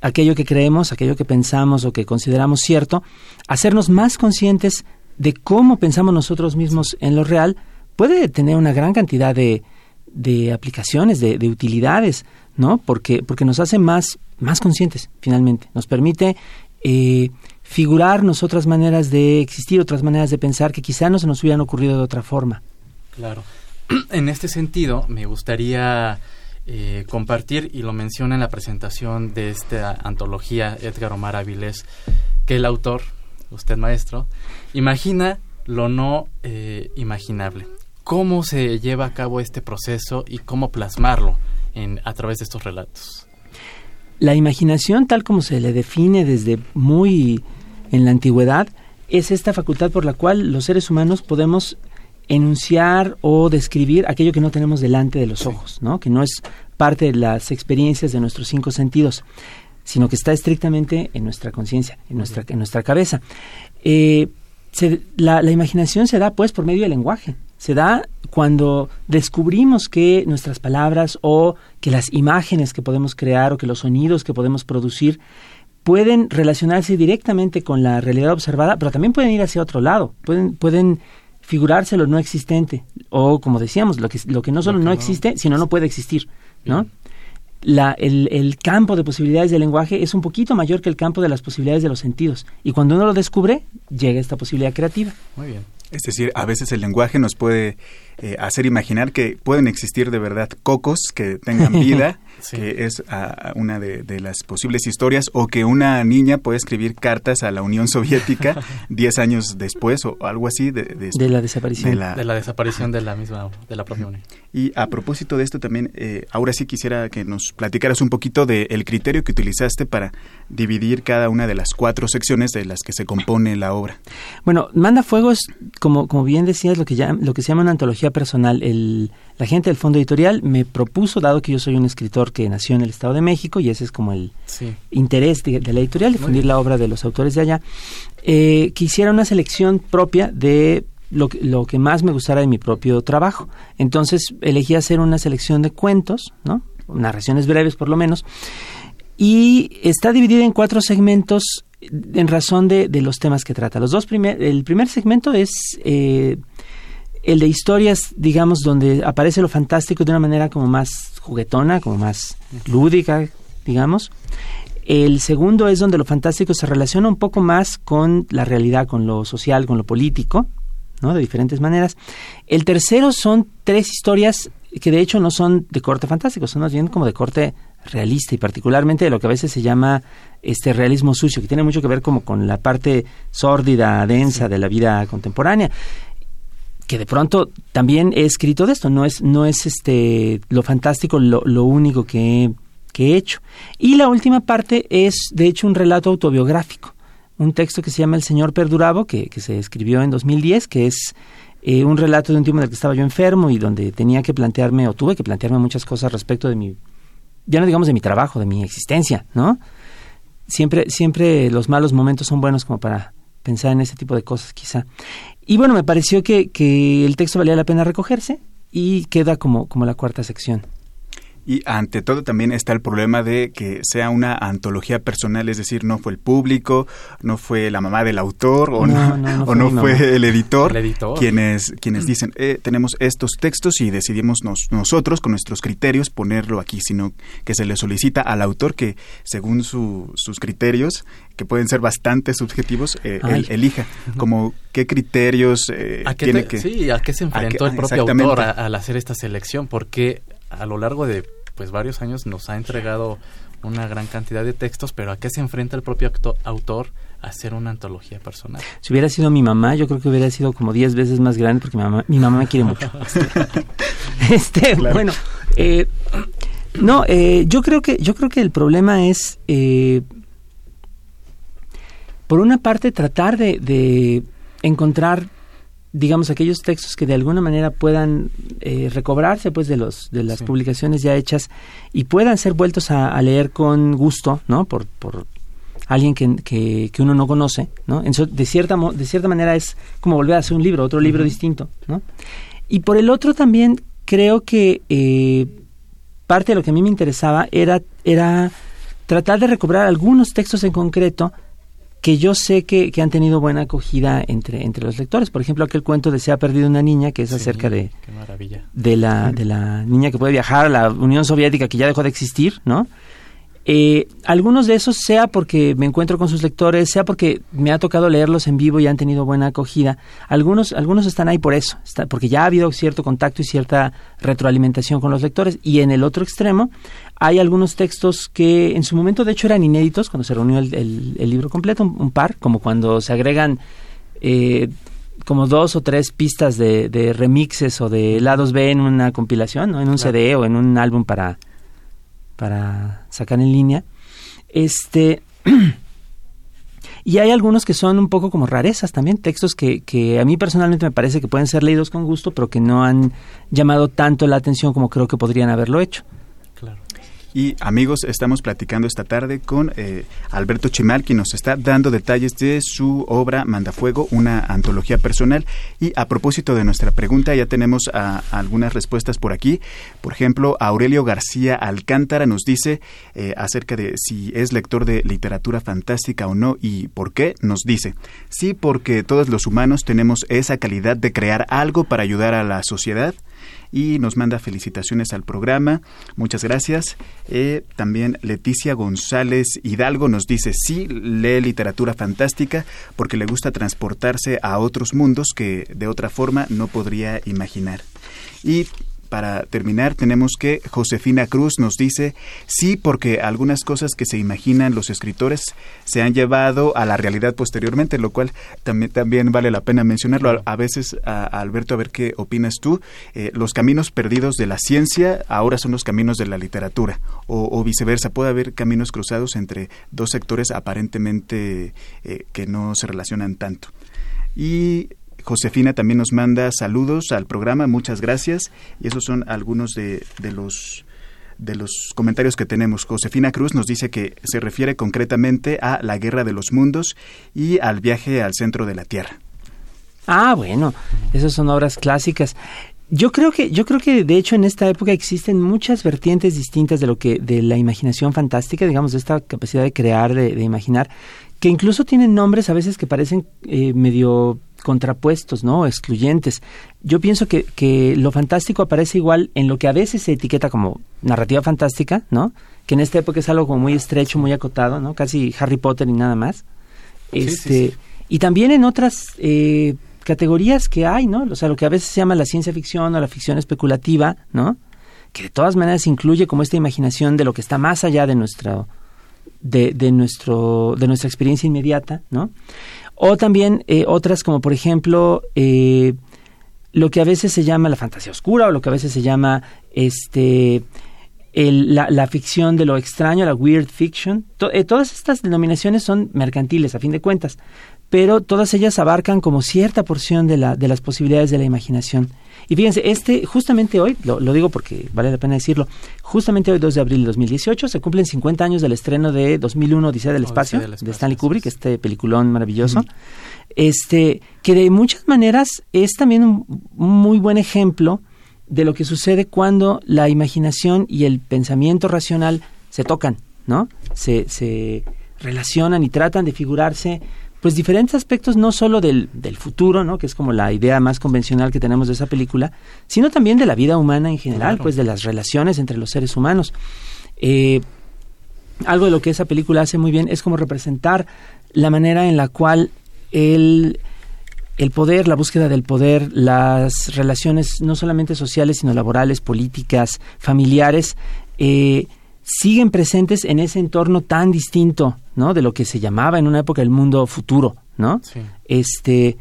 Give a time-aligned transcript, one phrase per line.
[0.00, 3.02] aquello que creemos, aquello que pensamos o que consideramos cierto,
[3.48, 4.84] hacernos más conscientes
[5.16, 7.56] de cómo pensamos nosotros mismos en lo real,
[7.96, 9.62] puede tener una gran cantidad de,
[10.06, 12.24] de aplicaciones, de, de, utilidades,
[12.58, 12.78] ¿no?
[12.78, 15.70] Porque, porque nos hace más, más conscientes, finalmente.
[15.72, 16.36] Nos permite
[16.82, 17.30] eh,
[17.62, 21.60] figurarnos otras maneras de existir, otras maneras de pensar que quizá no se nos hubieran
[21.62, 22.60] ocurrido de otra forma.
[23.16, 23.42] Claro.
[24.10, 26.18] En este sentido, me gustaría
[26.66, 31.86] eh, compartir, y lo menciona en la presentación de esta antología Edgar Omar Avilés,
[32.44, 33.02] que el autor,
[33.50, 34.26] usted maestro,
[34.74, 37.66] imagina lo no eh, imaginable.
[38.04, 41.38] ¿Cómo se lleva a cabo este proceso y cómo plasmarlo
[41.78, 43.28] en, a través de estos relatos?
[44.20, 47.42] la imaginación, tal como se le define desde muy
[47.92, 48.68] en la antigüedad,
[49.08, 51.78] es esta facultad por la cual los seres humanos podemos
[52.28, 55.98] enunciar o describir aquello que no tenemos delante de los ojos, ¿no?
[55.98, 56.42] que no es
[56.76, 59.24] parte de las experiencias de nuestros cinco sentidos,
[59.84, 63.22] sino que está estrictamente en nuestra conciencia, en nuestra, en nuestra cabeza.
[63.82, 64.28] Eh,
[65.16, 70.24] la, la, imaginación se da pues por medio del lenguaje, se da cuando descubrimos que
[70.26, 74.64] nuestras palabras o que las imágenes que podemos crear o que los sonidos que podemos
[74.64, 75.20] producir
[75.82, 80.54] pueden relacionarse directamente con la realidad observada, pero también pueden ir hacia otro lado, pueden,
[80.54, 81.00] pueden
[81.40, 85.38] figurarse lo no existente, o como decíamos, lo que, lo que no solo no existe,
[85.38, 86.28] sino no puede existir,
[86.64, 86.86] ¿no?
[87.62, 91.22] La, el, el, campo de posibilidades del lenguaje es un poquito mayor que el campo
[91.22, 92.46] de las posibilidades de los sentidos.
[92.62, 95.12] Y cuando uno lo descubre, llega esta posibilidad creativa.
[95.36, 95.77] Muy bien.
[95.90, 97.76] Es decir, a veces el lenguaje nos puede
[98.18, 102.18] eh, hacer imaginar que pueden existir de verdad cocos que tengan vida
[102.50, 103.02] que es
[103.54, 107.88] una de, las posibles historias, o que una niña puede escribir cartas a la Unión
[107.88, 110.70] Soviética 10 años después o algo así.
[110.70, 111.90] De, la desaparición.
[111.90, 114.22] De la, desaparición de la misma, de la propia Unión.
[114.52, 118.46] Y a propósito de esto también, eh, ahora sí quisiera que nos platicaras un poquito
[118.46, 120.12] del criterio que utilizaste para
[120.48, 123.98] dividir cada una de las cuatro secciones de las que se compone la obra.
[124.44, 125.40] Bueno, Manda Fuego es,
[125.78, 128.62] como, como bien decías, lo que, ya, lo que se llama una antología personal.
[128.62, 132.48] El, la gente del fondo editorial me propuso, dado que yo soy un escritor que
[132.48, 134.32] nació en el Estado de México, y ese es como el
[134.90, 137.60] interés de, la editorial, difundir la obra de los autores de allá,
[138.22, 142.46] eh, que hiciera una selección propia de lo que, lo que más me gustara de
[142.46, 143.48] mi propio trabajo.
[143.78, 146.62] Entonces elegí hacer una selección de cuentos, ¿no?
[146.88, 148.24] narraciones breves por lo menos,
[149.18, 153.80] y está dividida en cuatro segmentos en razón de, de los temas que trata.
[153.80, 155.50] Los dos primer, el primer segmento es
[155.84, 156.36] eh,
[157.22, 161.98] el de historias, digamos, donde aparece lo fantástico de una manera como más juguetona, como
[161.98, 163.28] más lúdica,
[163.66, 164.10] digamos.
[164.84, 169.06] El segundo es donde lo fantástico se relaciona un poco más con la realidad, con
[169.06, 170.46] lo social, con lo político,
[171.02, 171.12] ¿no?
[171.12, 171.96] De diferentes maneras.
[172.46, 176.72] El tercero son tres historias que de hecho no son de corte fantástico, son más
[176.72, 177.54] bien como de corte
[177.90, 180.02] realista y particularmente de lo que a veces se llama
[180.42, 184.58] este realismo sucio, que tiene mucho que ver como con la parte sórdida, densa de
[184.58, 185.70] la vida contemporánea
[186.88, 191.20] que de pronto también he escrito de esto, no es, no es este lo fantástico
[191.20, 192.50] lo, lo único que,
[192.98, 193.40] he hecho.
[193.78, 196.96] Y la última parte es, de hecho, un relato autobiográfico,
[197.36, 200.88] un texto que se llama El Señor Perdurabo, que, que se escribió en 2010, que
[200.88, 201.14] es
[201.62, 204.22] eh, un relato de un tiempo en el que estaba yo enfermo y donde tenía
[204.22, 206.74] que plantearme, o tuve que plantearme muchas cosas respecto de mi,
[207.48, 209.58] ya no digamos de mi trabajo, de mi existencia, ¿no?
[210.46, 213.12] Siempre, siempre los malos momentos son buenos como para
[213.42, 214.86] pensar en ese tipo de cosas, quizá.
[215.44, 218.38] Y bueno, me pareció que, que el texto valía la pena recogerse
[218.70, 220.62] y queda como, como la cuarta sección.
[221.48, 225.82] Y ante todo también está el problema de que sea una antología personal, es decir,
[225.82, 226.86] no fue el público,
[227.22, 230.76] no fue la mamá del autor o no, o no fue el editor,
[231.18, 234.40] quienes quienes dicen eh, tenemos estos textos y decidimos
[234.70, 237.14] nosotros con nuestros criterios ponerlo aquí, sino
[237.44, 242.98] que se le solicita al autor que según sus criterios que pueden ser bastante subjetivos,
[243.04, 243.86] eh, elija.
[244.18, 246.58] Como qué criterios eh, tiene que...
[246.58, 250.78] Sí, a qué se enfrentó el propio autor al hacer esta selección, porque a lo
[250.78, 251.24] largo de
[251.58, 253.18] pues varios años nos ha entregado
[253.64, 256.12] una gran cantidad de textos, pero ¿a qué se enfrenta el propio
[256.44, 258.62] autor a hacer una antología personal?
[258.80, 261.60] Si hubiera sido mi mamá, yo creo que hubiera sido como 10 veces más grande
[261.60, 262.88] porque mi mamá, mi mamá me quiere mucho.
[264.30, 265.12] este, bueno,
[265.56, 265.88] eh,
[266.80, 270.02] no, eh, yo creo que yo creo que el problema es eh,
[272.28, 274.22] por una parte tratar de, de
[274.62, 275.26] encontrar
[275.92, 278.30] digamos aquellos textos que de alguna manera puedan
[278.60, 281.48] eh, recobrarse pues de los de las publicaciones ya hechas
[281.92, 285.26] y puedan ser vueltos a, leer con gusto no por, por
[285.86, 290.36] alguien que, que, uno no conoce no de cierta de cierta manera es como volver
[290.36, 292.02] a hacer un libro otro libro distinto no
[292.68, 295.46] y por el otro también creo que eh,
[296.26, 298.50] parte de lo que a mí me interesaba era era
[299.06, 301.32] tratar de recobrar algunos textos en concreto
[302.00, 305.30] que yo sé que, que, han tenido buena acogida entre, entre los lectores.
[305.30, 307.90] Por ejemplo, aquel cuento de Se ha perdido una niña, que es acerca de,
[308.72, 312.02] de, la, de la niña que puede viajar a la Unión Soviética, que ya dejó
[312.02, 312.86] de existir, ¿no?
[313.70, 317.78] Eh, algunos de esos, sea porque me encuentro con sus lectores, sea porque me ha
[317.78, 319.98] tocado leerlos en vivo y han tenido buena acogida.
[320.26, 323.92] Algunos, algunos están ahí por eso, está, porque ya ha habido cierto contacto y cierta
[324.22, 325.58] retroalimentación con los lectores.
[325.62, 326.70] Y en el otro extremo,
[327.20, 331.30] hay algunos textos que en su momento, de hecho, eran inéditos cuando se reunió el,
[331.30, 333.58] libro completo, un, par, como cuando se agregan.
[334.20, 334.68] Eh,
[335.24, 339.80] como dos o tres pistas de, remixes o de lados B en una compilación, ¿no?
[339.80, 341.38] en un CD o en un álbum para,
[342.36, 343.84] para sacar en línea.
[344.48, 345.22] Este.
[347.04, 350.36] y hay algunos que son un poco como rarezas también, textos que, que a mí
[350.36, 353.12] personalmente me parece que pueden ser leídos con gusto, pero que no han
[353.50, 356.04] llamado tanto la atención como creo que podrían haberlo hecho.
[357.34, 362.34] Y amigos, estamos platicando esta tarde con eh, Alberto Chimal, quien nos está dando detalles
[362.36, 365.44] de su obra Mandafuego, una antología personal.
[365.78, 367.90] Y a propósito de nuestra pregunta, ya tenemos
[368.30, 369.60] algunas respuestas por aquí.
[370.00, 372.80] Por ejemplo, Aurelio García Alcántara nos dice
[373.14, 377.34] eh, acerca de si es lector de literatura fantástica o no y por qué.
[377.42, 377.94] Nos dice,
[378.30, 382.62] sí, porque todos los humanos tenemos esa calidad de crear algo para ayudar a la
[382.62, 383.14] sociedad
[383.72, 385.82] y nos manda felicitaciones al programa.
[386.16, 386.96] Muchas gracias.
[387.28, 392.64] Eh, también Leticia González Hidalgo nos dice, sí, lee literatura fantástica
[392.96, 397.82] porque le gusta transportarse a otros mundos que de otra forma no podría imaginar.
[398.42, 398.66] Y
[399.08, 402.14] para terminar, tenemos que Josefina Cruz nos dice,
[402.46, 407.34] sí, porque algunas cosas que se imaginan los escritores se han llevado a la realidad
[407.34, 410.42] posteriormente, lo cual también, también vale la pena mencionarlo.
[410.44, 412.80] A, veces, Alberto, a ver qué opinas tú,
[413.14, 417.62] eh, los caminos perdidos de la ciencia ahora son los caminos de la literatura, o,
[417.64, 421.74] viceversa, puede haber caminos cruzados entre dos sectores aparentemente
[422.04, 423.68] eh, que no se relacionan tanto.
[424.36, 424.90] Y
[425.28, 428.50] Josefina también nos manda saludos al programa, muchas gracias.
[428.80, 430.86] Y esos son algunos de, los
[431.36, 432.86] de los comentarios que tenemos.
[432.86, 436.96] Josefina Cruz nos dice que se refiere concretamente a la Guerra de los Mundos
[437.34, 439.18] y al viaje al centro de la Tierra.
[440.06, 440.72] Ah, bueno,
[441.12, 442.34] esas son obras clásicas.
[442.90, 446.80] Yo creo que, yo creo que de hecho en esta época existen muchas vertientes distintas
[446.80, 450.88] de lo que, de la imaginación fantástica, digamos, de esta capacidad de crear, de, imaginar,
[451.40, 455.66] que incluso tienen nombres a veces que parecen eh, medio contrapuestos, ¿no?
[455.66, 456.42] Excluyentes.
[456.82, 460.50] Yo pienso que, que lo fantástico aparece igual en lo que a veces se etiqueta
[460.50, 462.32] como narrativa fantástica, ¿no?
[462.66, 464.94] Que en esta época es algo como muy estrecho, muy acotado, ¿no?
[464.94, 466.44] Casi Harry Potter y nada más.
[467.12, 467.74] Este,
[468.08, 471.24] Y también en otras eh, categorías que hay, ¿no?
[471.30, 474.16] O sea, lo que a veces se llama la ciencia ficción o la ficción especulativa,
[474.32, 474.56] ¿no?
[475.12, 478.14] Que de todas maneras incluye como esta imaginación de lo que está más allá de
[478.14, 478.68] nuestro
[479.40, 482.30] de, de nuestro de nuestra experiencia inmediata, ¿no?
[482.94, 485.94] O también eh, otras como por ejemplo eh,
[486.72, 489.02] lo que a veces se llama la fantasía oscura o lo que a veces se
[489.02, 490.62] llama este
[491.34, 494.24] la, ficción de lo extraño, la weird fiction.
[494.52, 497.38] Eh, todas estas denominaciones son mercantiles a fin de cuentas,
[497.90, 502.10] pero todas ellas abarcan como cierta porción de, la, de las posibilidades de la imaginación.
[502.48, 505.68] Y fíjense, este, justamente hoy, lo, digo porque vale la pena decirlo,
[506.02, 509.88] justamente hoy, 2 de abril de 2018, se cumplen 50 años del estreno de 2001,
[509.88, 512.84] Odisea del Espacio, de Stanley Kubrick, este peliculón maravilloso,
[513.54, 518.00] este, que de muchas maneras es también un muy buen ejemplo
[518.46, 523.68] de lo que sucede cuando la imaginación y el pensamiento racional se tocan, ¿no?
[523.92, 524.84] Se, se
[525.20, 527.02] relacionan y tratan de figurarse
[527.40, 529.98] pues diferentes aspectos no solo del, del futuro, ¿no?
[529.98, 532.52] que es como la idea más convencional que tenemos de esa película,
[532.86, 536.16] sino también de la vida humana en general, pues de las relaciones entre los seres
[536.16, 536.52] humanos.
[537.16, 537.60] Eh,
[538.66, 541.06] algo de lo que esa película hace muy bien es como representar
[541.52, 542.70] la manera en la cual
[543.12, 543.78] el,
[544.56, 550.96] el poder, la búsqueda del poder, las relaciones no solamente sociales, sino laborales, políticas, familiares,
[551.38, 551.86] eh,
[552.28, 555.32] siguen presentes en ese entorno tan distinto, ¿no?
[555.32, 558.00] De lo que se llamaba en una época el mundo futuro, ¿no?
[558.44, 559.16] Este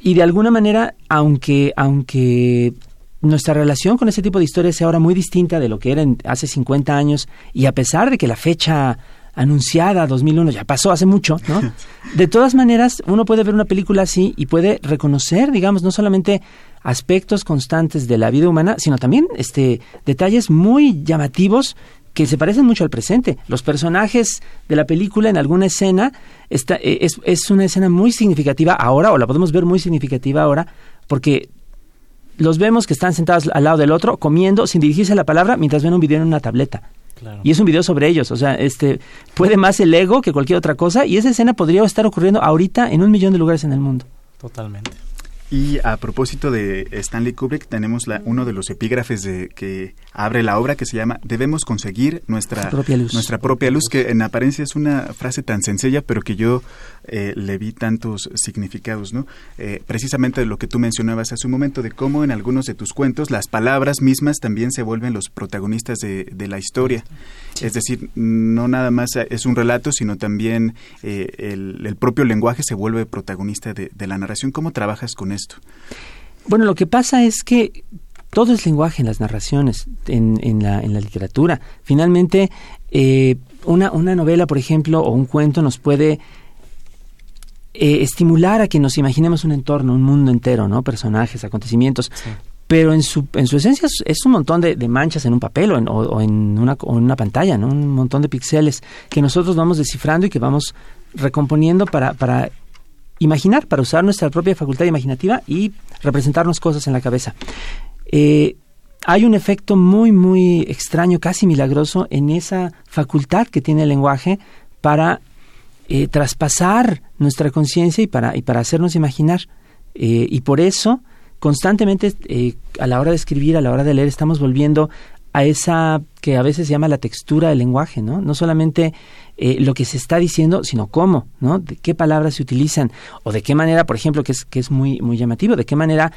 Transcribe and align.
y 0.00 0.14
de 0.14 0.22
alguna 0.22 0.50
manera, 0.50 0.94
aunque 1.08 1.72
aunque 1.76 2.72
nuestra 3.20 3.54
relación 3.54 3.96
con 3.98 4.08
ese 4.08 4.22
tipo 4.22 4.38
de 4.38 4.44
historias 4.44 4.76
sea 4.76 4.86
ahora 4.86 4.98
muy 4.98 5.14
distinta 5.14 5.60
de 5.60 5.68
lo 5.68 5.78
que 5.78 5.92
era 5.92 6.04
hace 6.24 6.46
50 6.46 6.96
años 6.96 7.28
y 7.52 7.66
a 7.66 7.72
pesar 7.72 8.10
de 8.10 8.18
que 8.18 8.26
la 8.26 8.36
fecha 8.36 8.98
anunciada 9.34 10.06
2001 10.06 10.50
ya 10.50 10.64
pasó 10.64 10.90
hace 10.90 11.06
mucho, 11.06 11.38
¿no? 11.48 11.72
De 12.14 12.28
todas 12.28 12.54
maneras, 12.54 13.02
uno 13.06 13.24
puede 13.24 13.44
ver 13.44 13.54
una 13.54 13.64
película 13.64 14.02
así 14.02 14.34
y 14.36 14.46
puede 14.46 14.78
reconocer, 14.82 15.50
digamos, 15.50 15.82
no 15.82 15.90
solamente 15.90 16.42
aspectos 16.82 17.44
constantes 17.44 18.08
de 18.08 18.18
la 18.18 18.30
vida 18.30 18.48
humana, 18.48 18.76
sino 18.78 18.98
también 18.98 19.26
este 19.36 19.80
detalles 20.04 20.50
muy 20.50 21.02
llamativos 21.04 21.76
que 22.14 22.26
se 22.26 22.36
parecen 22.36 22.66
mucho 22.66 22.84
al 22.84 22.90
presente. 22.90 23.38
Los 23.48 23.62
personajes 23.62 24.42
de 24.68 24.76
la 24.76 24.84
película 24.84 25.30
en 25.30 25.36
alguna 25.36 25.66
escena 25.66 26.12
está, 26.50 26.76
eh, 26.76 26.98
es, 27.00 27.20
es 27.24 27.50
una 27.50 27.64
escena 27.64 27.88
muy 27.88 28.12
significativa 28.12 28.74
ahora, 28.74 29.12
o 29.12 29.18
la 29.18 29.26
podemos 29.26 29.52
ver 29.52 29.64
muy 29.64 29.78
significativa 29.78 30.42
ahora, 30.42 30.66
porque 31.06 31.48
los 32.36 32.58
vemos 32.58 32.86
que 32.86 32.92
están 32.92 33.14
sentados 33.14 33.48
al 33.52 33.64
lado 33.64 33.78
del 33.78 33.92
otro, 33.92 34.16
comiendo, 34.18 34.66
sin 34.66 34.80
dirigirse 34.80 35.14
la 35.14 35.24
palabra, 35.24 35.56
mientras 35.56 35.82
ven 35.82 35.94
un 35.94 36.00
video 36.00 36.20
en 36.20 36.26
una 36.26 36.40
tableta. 36.40 36.82
Y 37.44 37.52
es 37.52 37.60
un 37.60 37.66
video 37.66 37.84
sobre 37.84 38.08
ellos, 38.08 38.32
o 38.32 38.36
sea, 38.36 38.54
este 38.56 38.98
puede 39.34 39.56
más 39.56 39.78
el 39.78 39.94
ego 39.94 40.22
que 40.22 40.32
cualquier 40.32 40.56
otra 40.56 40.74
cosa 40.74 41.06
y 41.06 41.16
esa 41.16 41.30
escena 41.30 41.54
podría 41.54 41.84
estar 41.84 42.04
ocurriendo 42.04 42.42
ahorita 42.42 42.90
en 42.90 43.00
un 43.00 43.12
millón 43.12 43.32
de 43.32 43.38
lugares 43.38 43.62
en 43.62 43.72
el 43.72 43.78
mundo. 43.78 44.06
Totalmente. 44.40 44.90
Y 45.52 45.80
a 45.84 45.98
propósito 45.98 46.50
de 46.50 46.88
Stanley 46.92 47.34
Kubrick, 47.34 47.66
tenemos 47.66 48.06
la, 48.06 48.22
uno 48.24 48.46
de 48.46 48.54
los 48.54 48.70
epígrafes 48.70 49.22
de, 49.22 49.50
que 49.50 49.94
abre 50.14 50.42
la 50.42 50.58
obra 50.58 50.76
que 50.76 50.86
se 50.86 50.96
llama 50.96 51.20
Debemos 51.24 51.66
conseguir 51.66 52.22
nuestra 52.26 52.70
propia 52.70 52.96
luz. 52.96 53.12
Nuestra 53.12 53.36
propia 53.36 53.70
luz, 53.70 53.84
que 53.90 54.08
en 54.08 54.22
apariencia 54.22 54.64
es 54.64 54.76
una 54.76 55.12
frase 55.12 55.42
tan 55.42 55.62
sencilla, 55.62 56.00
pero 56.00 56.22
que 56.22 56.36
yo 56.36 56.62
eh, 57.04 57.32
le 57.36 57.58
vi 57.58 57.72
tantos 57.72 58.30
significados, 58.34 59.12
¿no? 59.12 59.26
Eh, 59.58 59.82
precisamente 59.86 60.44
lo 60.46 60.58
que 60.58 60.66
tú 60.66 60.78
mencionabas 60.78 61.32
hace 61.32 61.46
un 61.46 61.50
momento, 61.50 61.82
de 61.82 61.90
cómo 61.90 62.24
en 62.24 62.30
algunos 62.30 62.66
de 62.66 62.74
tus 62.74 62.92
cuentos 62.92 63.30
las 63.30 63.48
palabras 63.48 64.00
mismas 64.00 64.38
también 64.38 64.72
se 64.72 64.82
vuelven 64.82 65.12
los 65.12 65.28
protagonistas 65.28 65.98
de, 65.98 66.24
de 66.24 66.48
la 66.48 66.58
historia. 66.58 67.04
Es 67.60 67.72
decir, 67.72 68.10
no 68.14 68.68
nada 68.68 68.90
más 68.90 69.10
es 69.30 69.46
un 69.46 69.56
relato, 69.56 69.92
sino 69.92 70.16
también 70.16 70.74
eh, 71.02 71.28
el, 71.38 71.86
el, 71.86 71.96
propio 71.96 72.24
lenguaje 72.24 72.62
se 72.62 72.74
vuelve 72.74 73.06
protagonista 73.06 73.74
de, 73.74 73.90
de 73.94 74.06
la 74.06 74.18
narración. 74.18 74.52
¿Cómo 74.52 74.72
trabajas 74.72 75.14
con 75.14 75.32
eso? 75.32 75.56
Bueno, 76.46 76.64
lo 76.64 76.74
que 76.74 76.86
pasa 76.86 77.24
es 77.24 77.42
que 77.44 77.84
todo 78.32 78.54
es 78.54 78.64
lenguaje 78.64 79.02
en 79.02 79.06
las 79.06 79.20
narraciones, 79.20 79.86
en, 80.06 80.62
la, 80.62 80.80
literatura. 80.80 81.60
Finalmente, 81.82 82.50
eh, 82.90 83.36
una, 83.66 83.92
una 83.92 84.14
novela, 84.14 84.46
por 84.46 84.56
ejemplo, 84.56 85.00
o 85.00 85.10
un 85.12 85.26
cuento 85.26 85.60
nos 85.60 85.76
puede 85.76 86.18
eh, 87.74 88.02
estimular 88.02 88.60
a 88.60 88.68
que 88.68 88.78
nos 88.78 88.98
imaginemos 88.98 89.44
un 89.44 89.52
entorno, 89.52 89.94
un 89.94 90.02
mundo 90.02 90.30
entero, 90.30 90.68
¿no? 90.68 90.82
Personajes, 90.82 91.44
acontecimientos. 91.44 92.10
Pero 92.66 92.94
en 92.94 93.02
su, 93.02 93.26
en 93.34 93.46
su 93.46 93.56
esencia 93.56 93.88
es, 94.04 94.24
un 94.24 94.32
montón 94.32 94.60
de, 94.60 94.76
manchas 94.88 95.24
en 95.26 95.34
un 95.34 95.40
papel 95.40 95.72
o 95.72 95.78
en, 95.78 95.88
o, 95.88 96.20
en 96.20 96.58
una, 96.58 96.76
en 96.80 96.94
una 96.94 97.16
pantalla, 97.16 97.58
¿no? 97.58 97.68
Un 97.68 97.88
montón 97.88 98.22
de 98.22 98.28
píxeles 98.28 98.82
que 99.10 99.20
nosotros 99.20 99.56
vamos 99.56 99.78
descifrando 99.78 100.26
y 100.26 100.30
que 100.30 100.38
vamos 100.38 100.74
recomponiendo 101.14 101.84
para, 101.86 102.14
para 102.14 102.50
imaginar, 103.18 103.66
para 103.66 103.82
usar 103.82 104.04
nuestra 104.04 104.30
propia 104.30 104.54
facultad 104.54 104.84
imaginativa 104.84 105.42
y 105.46 105.72
representarnos 106.02 106.60
cosas 106.60 106.86
en 106.86 106.92
la 106.92 107.00
cabeza. 107.00 107.34
Eh, 108.06 108.56
hay 109.04 109.24
un 109.24 109.34
efecto 109.34 109.76
muy, 109.76 110.12
muy 110.12 110.62
extraño, 110.62 111.18
casi 111.18 111.46
milagroso, 111.46 112.06
en 112.10 112.30
esa 112.30 112.72
facultad 112.86 113.46
que 113.48 113.60
tiene 113.60 113.82
el 113.82 113.88
lenguaje 113.88 114.38
para 114.80 115.20
eh, 115.94 116.08
traspasar 116.08 117.02
nuestra 117.18 117.50
conciencia 117.50 118.02
y 118.02 118.06
para, 118.06 118.34
y 118.34 118.40
para 118.40 118.60
hacernos 118.60 118.96
imaginar. 118.96 119.42
Eh, 119.94 120.26
y 120.26 120.40
por 120.40 120.58
eso, 120.58 121.02
constantemente, 121.38 122.14
a 122.80 122.86
la 122.86 122.98
hora 122.98 123.10
de 123.10 123.16
escribir, 123.16 123.58
a 123.58 123.60
la 123.60 123.70
hora 123.70 123.84
de 123.84 123.92
leer, 123.92 124.08
estamos 124.08 124.40
volviendo 124.40 124.88
a 125.34 125.44
esa 125.44 126.00
que 126.22 126.38
a 126.38 126.42
veces 126.42 126.66
se 126.66 126.72
llama 126.72 126.88
la 126.88 126.96
textura 126.96 127.50
del 127.50 127.58
lenguaje, 127.58 128.00
¿no? 128.00 128.22
No 128.22 128.34
solamente 128.34 128.94
eh, 129.36 129.58
lo 129.60 129.74
que 129.74 129.84
se 129.84 129.98
está 129.98 130.16
diciendo, 130.16 130.64
sino 130.64 130.86
cómo, 130.86 131.26
¿no? 131.40 131.58
De 131.58 131.76
qué 131.76 131.94
palabras 131.94 132.36
se 132.36 132.42
utilizan 132.42 132.90
o 133.22 133.30
de 133.30 133.42
qué 133.42 133.54
manera, 133.54 133.84
por 133.84 133.96
ejemplo, 133.96 134.24
que 134.24 134.32
es, 134.32 134.46
que 134.46 134.60
es 134.60 134.70
muy, 134.70 134.98
muy 135.02 135.18
llamativo, 135.18 135.56
de 135.56 135.66
qué 135.66 135.76
manera, 135.76 136.10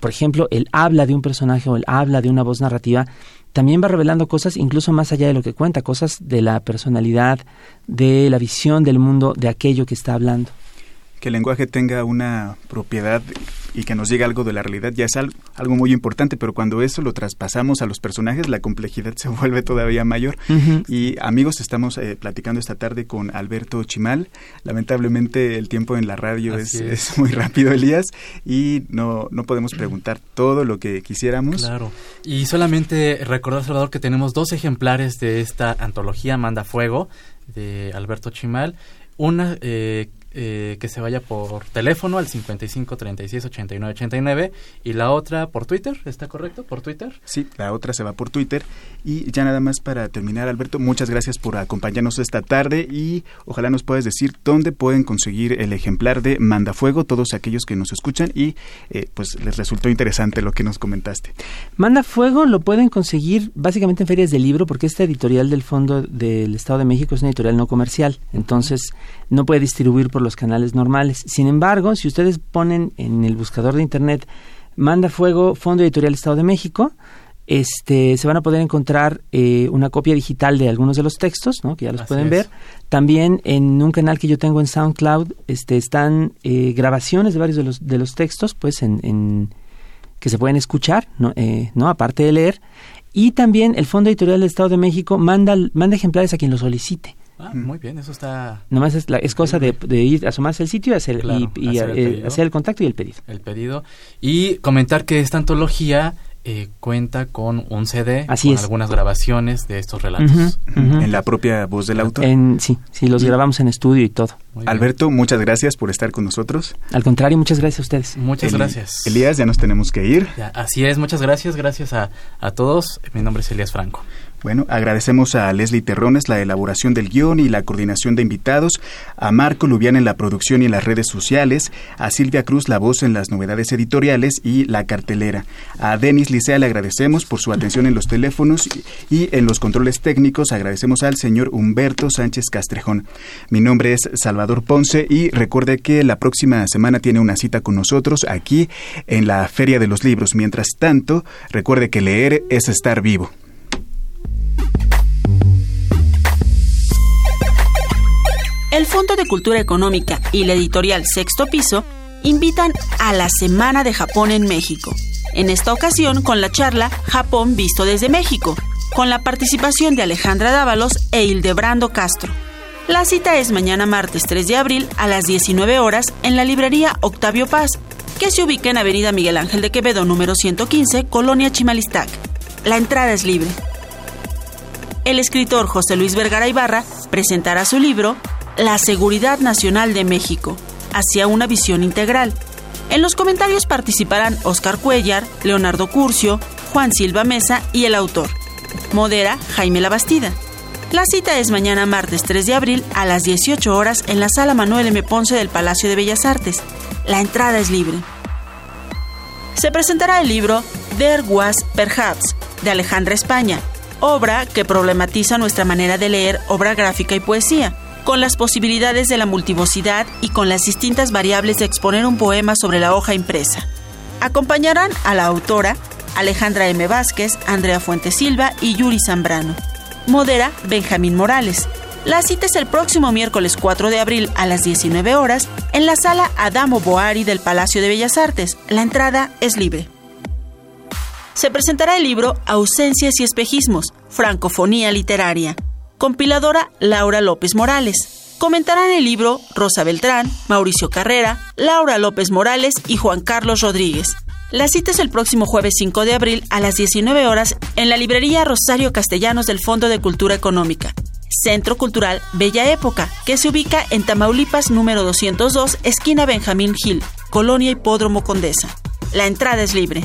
por 0.00 0.08
ejemplo, 0.08 0.48
el 0.50 0.70
habla 0.72 1.04
de 1.04 1.14
un 1.14 1.20
personaje 1.20 1.68
o 1.68 1.76
el 1.76 1.84
habla 1.86 2.22
de 2.22 2.30
una 2.30 2.42
voz 2.42 2.62
narrativa 2.62 3.04
también 3.52 3.82
va 3.82 3.88
revelando 3.88 4.28
cosas 4.28 4.56
incluso 4.56 4.92
más 4.92 5.12
allá 5.12 5.26
de 5.26 5.34
lo 5.34 5.42
que 5.42 5.54
cuenta, 5.54 5.82
cosas 5.82 6.18
de 6.20 6.42
la 6.42 6.60
personalidad, 6.60 7.40
de 7.86 8.28
la 8.30 8.38
visión 8.38 8.84
del 8.84 8.98
mundo, 8.98 9.34
de 9.36 9.48
aquello 9.48 9.86
que 9.86 9.94
está 9.94 10.14
hablando 10.14 10.50
que 11.20 11.28
el 11.28 11.34
lenguaje 11.34 11.66
tenga 11.66 12.04
una 12.04 12.56
propiedad 12.68 13.22
y 13.74 13.84
que 13.84 13.94
nos 13.94 14.08
llegue 14.08 14.24
algo 14.24 14.44
de 14.44 14.52
la 14.52 14.62
realidad 14.62 14.92
ya 14.92 15.04
es 15.04 15.16
algo, 15.16 15.76
muy 15.76 15.92
importante, 15.92 16.36
pero 16.36 16.52
cuando 16.52 16.82
eso 16.82 17.02
lo 17.02 17.12
traspasamos 17.12 17.82
a 17.82 17.86
los 17.86 18.00
personajes, 18.00 18.48
la 18.48 18.60
complejidad 18.60 19.14
se 19.16 19.28
vuelve 19.28 19.62
todavía 19.62 20.04
mayor. 20.04 20.36
Y 20.88 21.16
amigos, 21.20 21.60
estamos 21.60 21.98
eh, 21.98 22.16
platicando 22.18 22.58
esta 22.58 22.74
tarde 22.74 23.06
con 23.06 23.34
Alberto 23.34 23.84
Chimal. 23.84 24.28
Lamentablemente 24.64 25.58
el 25.58 25.68
tiempo 25.68 25.96
en 25.96 26.06
la 26.06 26.16
radio 26.16 26.56
es, 26.56 27.18
muy 27.18 27.30
rápido, 27.30 27.72
Elías, 27.72 28.06
y 28.44 28.82
no, 28.88 29.28
no 29.30 29.44
podemos 29.44 29.72
preguntar 29.72 30.20
todo 30.34 30.64
lo 30.64 30.78
que 30.78 31.02
quisiéramos. 31.02 31.62
Claro. 31.62 31.92
Y 32.24 32.46
solamente 32.46 33.20
recordar, 33.24 33.64
Salvador, 33.64 33.90
que 33.90 34.00
tenemos 34.00 34.32
dos 34.32 34.52
ejemplares 34.52 35.18
de 35.20 35.40
esta 35.40 35.76
antología 35.78 36.36
Manda 36.36 36.64
Fuego 36.64 37.08
de 37.54 37.92
Alberto 37.94 38.30
Chimal. 38.30 38.74
Una 39.16 39.58
eh, 39.60 40.10
eh, 40.32 40.76
que 40.80 40.88
se 40.88 41.00
vaya 41.00 41.20
por 41.20 41.64
teléfono 41.64 42.18
al 42.18 42.28
55 42.28 42.96
36 42.96 43.44
89 43.46 43.92
89 43.92 44.52
y 44.84 44.92
la 44.92 45.10
otra 45.10 45.48
por 45.48 45.66
Twitter, 45.66 45.98
¿está 46.04 46.28
correcto? 46.28 46.64
¿Por 46.64 46.80
Twitter? 46.80 47.20
Sí, 47.24 47.46
la 47.56 47.72
otra 47.72 47.92
se 47.92 48.02
va 48.04 48.12
por 48.12 48.30
Twitter. 48.30 48.62
Y 49.04 49.30
ya 49.30 49.44
nada 49.44 49.60
más 49.60 49.80
para 49.80 50.08
terminar, 50.08 50.48
Alberto, 50.48 50.78
muchas 50.78 51.08
gracias 51.08 51.38
por 51.38 51.56
acompañarnos 51.56 52.18
esta 52.18 52.42
tarde 52.42 52.86
y 52.90 53.24
ojalá 53.46 53.70
nos 53.70 53.82
puedas 53.82 54.04
decir 54.04 54.32
dónde 54.44 54.72
pueden 54.72 55.04
conseguir 55.04 55.60
el 55.60 55.72
ejemplar 55.72 56.22
de 56.22 56.38
Mandafuego, 56.38 57.04
todos 57.04 57.32
aquellos 57.32 57.64
que 57.64 57.76
nos 57.76 57.92
escuchan 57.92 58.30
y 58.34 58.54
eh, 58.90 59.08
pues 59.14 59.42
les 59.42 59.56
resultó 59.56 59.88
interesante 59.88 60.42
lo 60.42 60.52
que 60.52 60.62
nos 60.62 60.78
comentaste. 60.78 61.32
Mandafuego 61.76 62.44
lo 62.44 62.60
pueden 62.60 62.88
conseguir 62.88 63.50
básicamente 63.54 64.02
en 64.02 64.06
ferias 64.06 64.30
de 64.30 64.38
libro 64.38 64.66
porque 64.66 64.86
esta 64.86 65.04
editorial 65.04 65.50
del 65.50 65.62
Fondo 65.62 66.02
del 66.02 66.54
Estado 66.54 66.80
de 66.80 66.84
México 66.84 67.14
es 67.14 67.22
una 67.22 67.30
editorial 67.30 67.56
no 67.56 67.66
comercial, 67.66 68.18
entonces 68.32 68.92
no 69.30 69.44
puede 69.46 69.60
distribuir 69.60 70.08
por 70.08 70.17
los 70.22 70.36
canales 70.36 70.74
normales. 70.74 71.24
Sin 71.26 71.46
embargo, 71.46 71.96
si 71.96 72.08
ustedes 72.08 72.38
ponen 72.38 72.92
en 72.96 73.24
el 73.24 73.36
buscador 73.36 73.74
de 73.74 73.82
internet 73.82 74.26
Manda 74.76 75.08
Fuego 75.08 75.54
Fondo 75.54 75.82
Editorial 75.82 76.14
Estado 76.14 76.36
de 76.36 76.44
México, 76.44 76.92
este, 77.48 78.18
se 78.18 78.26
van 78.26 78.36
a 78.36 78.42
poder 78.42 78.60
encontrar 78.60 79.22
eh, 79.32 79.70
una 79.72 79.88
copia 79.88 80.14
digital 80.14 80.58
de 80.58 80.68
algunos 80.68 80.98
de 80.98 81.02
los 81.02 81.14
textos, 81.14 81.64
¿no? 81.64 81.76
que 81.76 81.86
ya 81.86 81.92
los 81.92 82.02
pueden 82.02 82.28
ver. 82.28 82.48
También 82.90 83.40
en 83.44 83.82
un 83.82 83.90
canal 83.90 84.18
que 84.18 84.28
yo 84.28 84.36
tengo 84.36 84.60
en 84.60 84.66
SoundCloud 84.66 85.32
este, 85.46 85.78
están 85.78 86.34
eh, 86.42 86.74
grabaciones 86.76 87.32
de 87.32 87.40
varios 87.40 87.56
de 87.56 87.64
los, 87.64 87.86
de 87.86 87.96
los 87.96 88.14
textos, 88.14 88.54
pues 88.54 88.82
en, 88.82 89.48
que 90.20 90.28
se 90.28 90.38
pueden 90.38 90.56
escuchar, 90.56 91.08
¿no? 91.18 91.32
Eh, 91.36 91.72
¿no? 91.74 91.88
aparte 91.88 92.22
de 92.22 92.32
leer. 92.32 92.60
Y 93.14 93.32
también 93.32 93.74
el 93.78 93.86
Fondo 93.86 94.10
Editorial 94.10 94.40
del 94.40 94.46
Estado 94.46 94.68
de 94.68 94.76
México 94.76 95.16
manda, 95.16 95.56
manda 95.72 95.96
ejemplares 95.96 96.34
a 96.34 96.36
quien 96.36 96.50
lo 96.50 96.58
solicite. 96.58 97.16
Ah, 97.38 97.52
muy 97.54 97.78
bien, 97.78 97.98
eso 97.98 98.10
está... 98.10 98.62
Nomás 98.68 98.94
es, 98.94 99.08
la, 99.10 99.18
es 99.18 99.34
cosa 99.34 99.58
de, 99.58 99.74
ir 99.90 100.26
a 100.26 100.30
asomarse 100.30 100.64
al 100.64 100.68
sitio 100.68 100.92
y, 100.92 100.96
hacer, 100.96 101.24
y, 101.56 101.78
eh, 101.78 102.24
hacer, 102.26 102.44
el 102.44 102.50
contacto 102.50 102.82
y 102.82 102.86
el 102.86 102.94
pedido. 102.94 103.18
El 103.26 103.40
pedido. 103.40 103.84
Y 104.20 104.56
comentar 104.56 105.04
que 105.04 105.20
esta 105.20 105.38
antología 105.38 106.14
eh, 106.44 106.68
cuenta 106.80 107.26
con 107.26 107.66
un 107.68 107.86
CD, 107.86 108.24
Así 108.26 108.48
con 108.48 108.58
algunas 108.58 108.90
grabaciones 108.90 109.68
de 109.68 109.78
estos 109.78 110.00
relatos. 110.00 110.58
En 110.74 111.12
la 111.12 111.22
propia 111.22 111.66
voz 111.66 111.86
del 111.86 112.00
autor. 112.00 112.24
En, 112.24 112.58
sí, 112.58 112.78
sí, 112.90 113.06
los 113.06 113.22
grabamos 113.22 113.60
en 113.60 113.68
estudio 113.68 114.02
y 114.02 114.08
todo. 114.08 114.30
Alberto, 114.64 115.10
muchas 115.10 115.40
gracias 115.40 115.76
por 115.76 115.90
estar 115.90 116.10
con 116.10 116.24
nosotros. 116.24 116.74
Al 116.92 117.04
contrario, 117.04 117.36
muchas 117.36 117.60
gracias 117.60 117.80
a 117.80 117.82
ustedes. 117.82 118.16
Muchas 118.16 118.54
gracias. 118.54 119.06
Elías, 119.06 119.36
ya 119.36 119.44
nos 119.46 119.58
tenemos 119.58 119.92
que 119.92 120.06
ir. 120.06 120.26
así 120.54 120.84
es, 120.84 120.96
muchas 120.96 121.20
gracias, 121.20 121.54
gracias 121.54 121.92
a, 121.92 122.10
a 122.40 122.50
todos. 122.52 123.00
Mi 123.12 123.20
nombre 123.20 123.42
es 123.42 123.50
Elías 123.50 123.70
Franco. 123.70 124.02
Bueno, 124.40 124.66
agradecemos 124.68 125.34
a 125.34 125.52
Leslie 125.52 125.82
Terrones 125.82 126.28
la 126.28 126.40
elaboración 126.40 126.94
del 126.94 127.08
guion 127.08 127.40
y 127.40 127.48
la 127.48 127.64
coordinación 127.64 128.14
de 128.14 128.22
invitados, 128.22 128.80
a 129.16 129.32
Marco 129.32 129.66
Lubián 129.66 129.96
en 129.96 130.04
la 130.04 130.14
producción 130.14 130.62
y 130.62 130.66
en 130.66 130.70
las 130.70 130.84
redes 130.84 131.08
sociales, 131.08 131.72
a 131.96 132.12
Silvia 132.12 132.44
Cruz 132.44 132.68
la 132.68 132.78
voz 132.78 133.02
en 133.02 133.14
las 133.14 133.30
novedades 133.30 133.72
editoriales 133.72 134.34
y 134.44 134.64
la 134.66 134.86
cartelera. 134.86 135.44
A 135.80 135.96
Denis 135.96 136.30
Licea 136.30 136.60
le 136.60 136.66
agradecemos 136.66 137.24
por 137.24 137.40
su 137.40 137.52
atención 137.52 137.86
en 137.86 137.94
los 137.94 138.06
teléfonos 138.06 138.68
y 139.10 139.28
en 139.32 139.44
los 139.44 139.58
controles 139.58 139.98
técnicos. 139.98 140.52
Agradecemos 140.52 141.02
al 141.02 141.16
señor 141.16 141.48
Humberto 141.50 142.08
Sánchez 142.08 142.44
Castrejón. 142.48 143.08
Mi 143.50 143.60
nombre 143.60 143.92
es 143.92 144.08
Salvador 144.14 144.62
Ponce 144.62 145.04
y 145.10 145.30
recuerde 145.30 145.78
que 145.78 146.04
la 146.04 146.20
próxima 146.20 146.64
semana 146.68 147.00
tiene 147.00 147.18
una 147.18 147.34
cita 147.34 147.60
con 147.60 147.74
nosotros 147.74 148.24
aquí 148.28 148.68
en 149.08 149.26
la 149.26 149.48
Feria 149.48 149.80
de 149.80 149.88
los 149.88 150.04
Libros. 150.04 150.36
Mientras 150.36 150.68
tanto, 150.78 151.24
recuerde 151.50 151.90
que 151.90 152.02
leer 152.02 152.44
es 152.50 152.68
estar 152.68 153.02
vivo. 153.02 153.32
El 158.70 158.84
Fondo 158.84 159.16
de 159.16 159.26
Cultura 159.26 159.58
Económica 159.58 160.20
y 160.30 160.44
la 160.44 160.52
editorial 160.52 161.04
Sexto 161.06 161.46
Piso 161.46 161.84
invitan 162.22 162.72
a 162.98 163.14
la 163.14 163.28
Semana 163.30 163.82
de 163.82 163.94
Japón 163.94 164.30
en 164.30 164.46
México. 164.46 164.94
En 165.32 165.48
esta 165.48 165.72
ocasión 165.72 166.20
con 166.20 166.42
la 166.42 166.52
charla 166.52 166.90
Japón 166.90 167.56
visto 167.56 167.86
desde 167.86 168.10
México, 168.10 168.56
con 168.94 169.08
la 169.08 169.20
participación 169.20 169.96
de 169.96 170.02
Alejandra 170.02 170.52
Dávalos 170.52 170.92
e 171.12 171.24
Hildebrando 171.24 171.94
Castro. 171.94 172.30
La 172.88 173.06
cita 173.06 173.38
es 173.38 173.52
mañana 173.52 173.86
martes 173.86 174.24
3 174.24 174.46
de 174.46 174.56
abril 174.56 174.86
a 174.98 175.06
las 175.06 175.24
19 175.24 175.78
horas 175.78 176.12
en 176.22 176.36
la 176.36 176.44
librería 176.44 176.94
Octavio 177.00 177.46
Paz, 177.46 177.70
que 178.18 178.30
se 178.30 178.42
ubica 178.42 178.68
en 178.68 178.76
Avenida 178.76 179.12
Miguel 179.12 179.38
Ángel 179.38 179.62
de 179.62 179.70
Quevedo 179.70 180.04
número 180.04 180.34
115, 180.34 181.06
Colonia 181.06 181.50
Chimalistac. 181.50 182.10
La 182.64 182.76
entrada 182.76 183.14
es 183.14 183.24
libre 183.24 183.48
el 185.08 185.18
escritor 185.18 185.66
José 185.66 185.96
Luis 185.96 186.14
Vergara 186.14 186.48
Ibarra 186.48 186.84
presentará 187.08 187.64
su 187.64 187.78
libro 187.78 188.18
La 188.58 188.76
Seguridad 188.76 189.38
Nacional 189.38 189.94
de 189.94 190.02
México, 190.02 190.56
hacia 190.92 191.28
una 191.28 191.46
visión 191.46 191.84
integral. 191.84 192.32
En 192.90 193.02
los 193.02 193.14
comentarios 193.14 193.66
participarán 193.66 194.36
Oscar 194.42 194.78
Cuellar, 194.78 195.24
Leonardo 195.44 195.86
Curcio, 195.88 196.40
Juan 196.72 196.92
Silva 196.92 197.22
Mesa 197.22 197.62
y 197.72 197.84
el 197.84 197.94
autor. 197.94 198.28
Modera 198.92 199.38
Jaime 199.54 199.80
Labastida. 199.80 200.32
La 200.90 201.04
cita 201.06 201.38
es 201.38 201.52
mañana 201.52 201.86
martes 201.86 202.24
3 202.24 202.46
de 202.46 202.54
abril 202.54 202.84
a 202.96 203.06
las 203.06 203.22
18 203.22 203.76
horas 203.76 204.02
en 204.08 204.18
la 204.18 204.28
sala 204.28 204.54
Manuel 204.54 204.88
M. 204.88 205.04
Ponce 205.04 205.36
del 205.36 205.48
Palacio 205.48 205.88
de 205.88 205.94
Bellas 205.94 206.24
Artes. 206.24 206.60
La 207.06 207.20
entrada 207.20 207.60
es 207.60 207.70
libre. 207.70 207.98
Se 209.54 209.70
presentará 209.70 210.20
el 210.20 210.26
libro 210.26 210.64
There 210.98 211.22
Was 211.22 211.64
Perhaps 211.76 212.34
de 212.62 212.72
Alejandra 212.72 213.14
España, 213.14 213.60
obra 214.00 214.46
que 214.46 214.64
problematiza 214.64 215.38
nuestra 215.38 215.64
manera 215.64 215.96
de 215.96 216.08
leer 216.08 216.40
obra 216.48 216.74
gráfica 216.74 217.14
y 217.14 217.20
poesía, 217.20 217.76
con 218.08 218.22
las 218.22 218.36
posibilidades 218.36 219.08
de 219.08 219.18
la 219.18 219.26
multivocidad 219.26 220.06
y 220.22 220.30
con 220.30 220.48
las 220.48 220.62
distintas 220.62 221.12
variables 221.12 221.58
de 221.58 221.66
exponer 221.66 222.06
un 222.06 222.16
poema 222.16 222.54
sobre 222.56 222.80
la 222.80 222.94
hoja 222.94 223.12
impresa. 223.12 223.68
Acompañarán 224.22 224.90
a 225.04 225.14
la 225.14 225.26
autora 225.26 225.76
Alejandra 226.16 226.68
M. 226.68 226.86
Vázquez, 226.86 227.38
Andrea 227.46 227.80
Fuente 227.80 228.10
Silva 228.10 228.54
y 228.62 228.76
Yuri 228.76 228.96
Zambrano. 228.98 229.54
Modera 230.06 230.52
Benjamín 230.64 231.16
Morales. 231.16 231.68
La 232.06 232.22
cita 232.22 232.46
es 232.46 232.56
el 232.56 232.64
próximo 232.64 233.12
miércoles 233.12 233.58
4 233.60 233.90
de 233.90 234.00
abril 234.00 234.30
a 234.36 234.46
las 234.46 234.62
19 234.62 235.14
horas 235.14 235.46
en 235.74 235.84
la 235.84 235.94
sala 235.94 236.30
Adamo 236.38 236.80
Boari 236.80 237.24
del 237.24 237.40
Palacio 237.40 237.82
de 237.82 237.88
Bellas 237.88 238.16
Artes. 238.16 238.56
La 238.70 238.80
entrada 238.80 239.32
es 239.42 239.58
libre 239.58 239.86
se 241.38 241.52
presentará 241.52 241.96
el 241.96 242.02
libro 242.02 242.34
Ausencias 242.46 243.20
y 243.20 243.22
Espejismos, 243.22 243.92
Francofonía 244.08 244.90
Literaria. 244.90 245.54
Compiladora 245.98 246.70
Laura 246.78 247.20
López 247.20 247.56
Morales. 247.56 248.36
Comentarán 248.38 248.90
el 248.90 249.04
libro 249.04 249.40
Rosa 249.56 249.82
Beltrán, 249.82 250.30
Mauricio 250.46 250.90
Carrera, 250.90 251.40
Laura 251.56 251.98
López 251.98 252.30
Morales 252.30 252.74
y 252.86 252.96
Juan 252.96 253.20
Carlos 253.20 253.60
Rodríguez. 253.62 254.14
La 254.52 254.68
cita 254.68 254.92
es 254.92 255.00
el 255.00 255.10
próximo 255.10 255.44
jueves 255.44 255.74
5 255.76 256.04
de 256.04 256.14
abril 256.14 256.44
a 256.50 256.60
las 256.60 256.76
19 256.76 257.26
horas 257.26 257.56
en 257.74 257.88
la 257.88 257.96
librería 257.96 258.44
Rosario 258.44 258.92
Castellanos 258.92 259.46
del 259.46 259.58
Fondo 259.58 259.88
de 259.88 260.00
Cultura 260.00 260.36
Económica. 260.36 260.94
Centro 261.42 261.76
Cultural 261.76 262.22
Bella 262.32 262.70
Época, 262.70 263.10
que 263.26 263.36
se 263.36 263.48
ubica 263.48 263.84
en 263.90 264.04
Tamaulipas 264.04 264.70
número 264.70 265.02
202, 265.02 265.78
esquina 265.82 266.26
Benjamín 266.26 266.74
Gil, 266.74 267.02
Colonia 267.30 267.72
Hipódromo 267.72 268.22
Condesa. 268.22 268.68
La 269.12 269.26
entrada 269.26 269.62
es 269.64 269.74
libre. 269.74 270.04